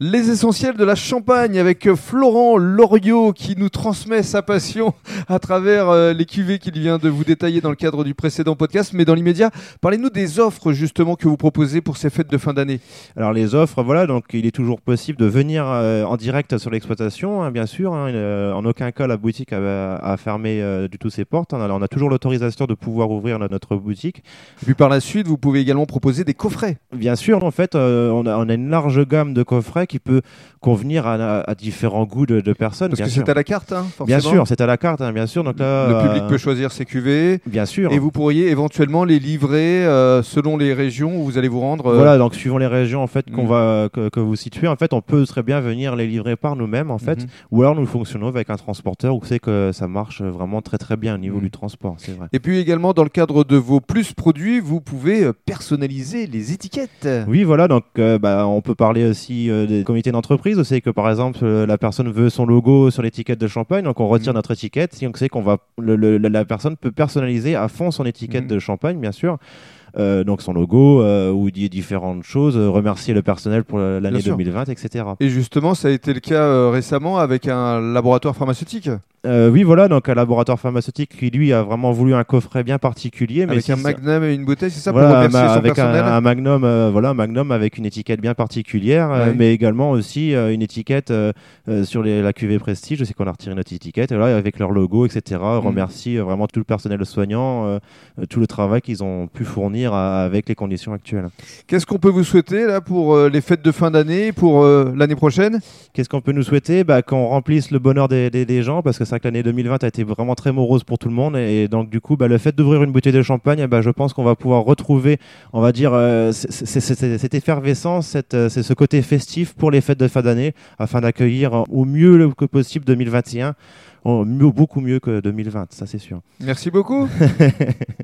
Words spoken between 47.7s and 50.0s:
nous fonctionnons avec un transporteur où c'est que ça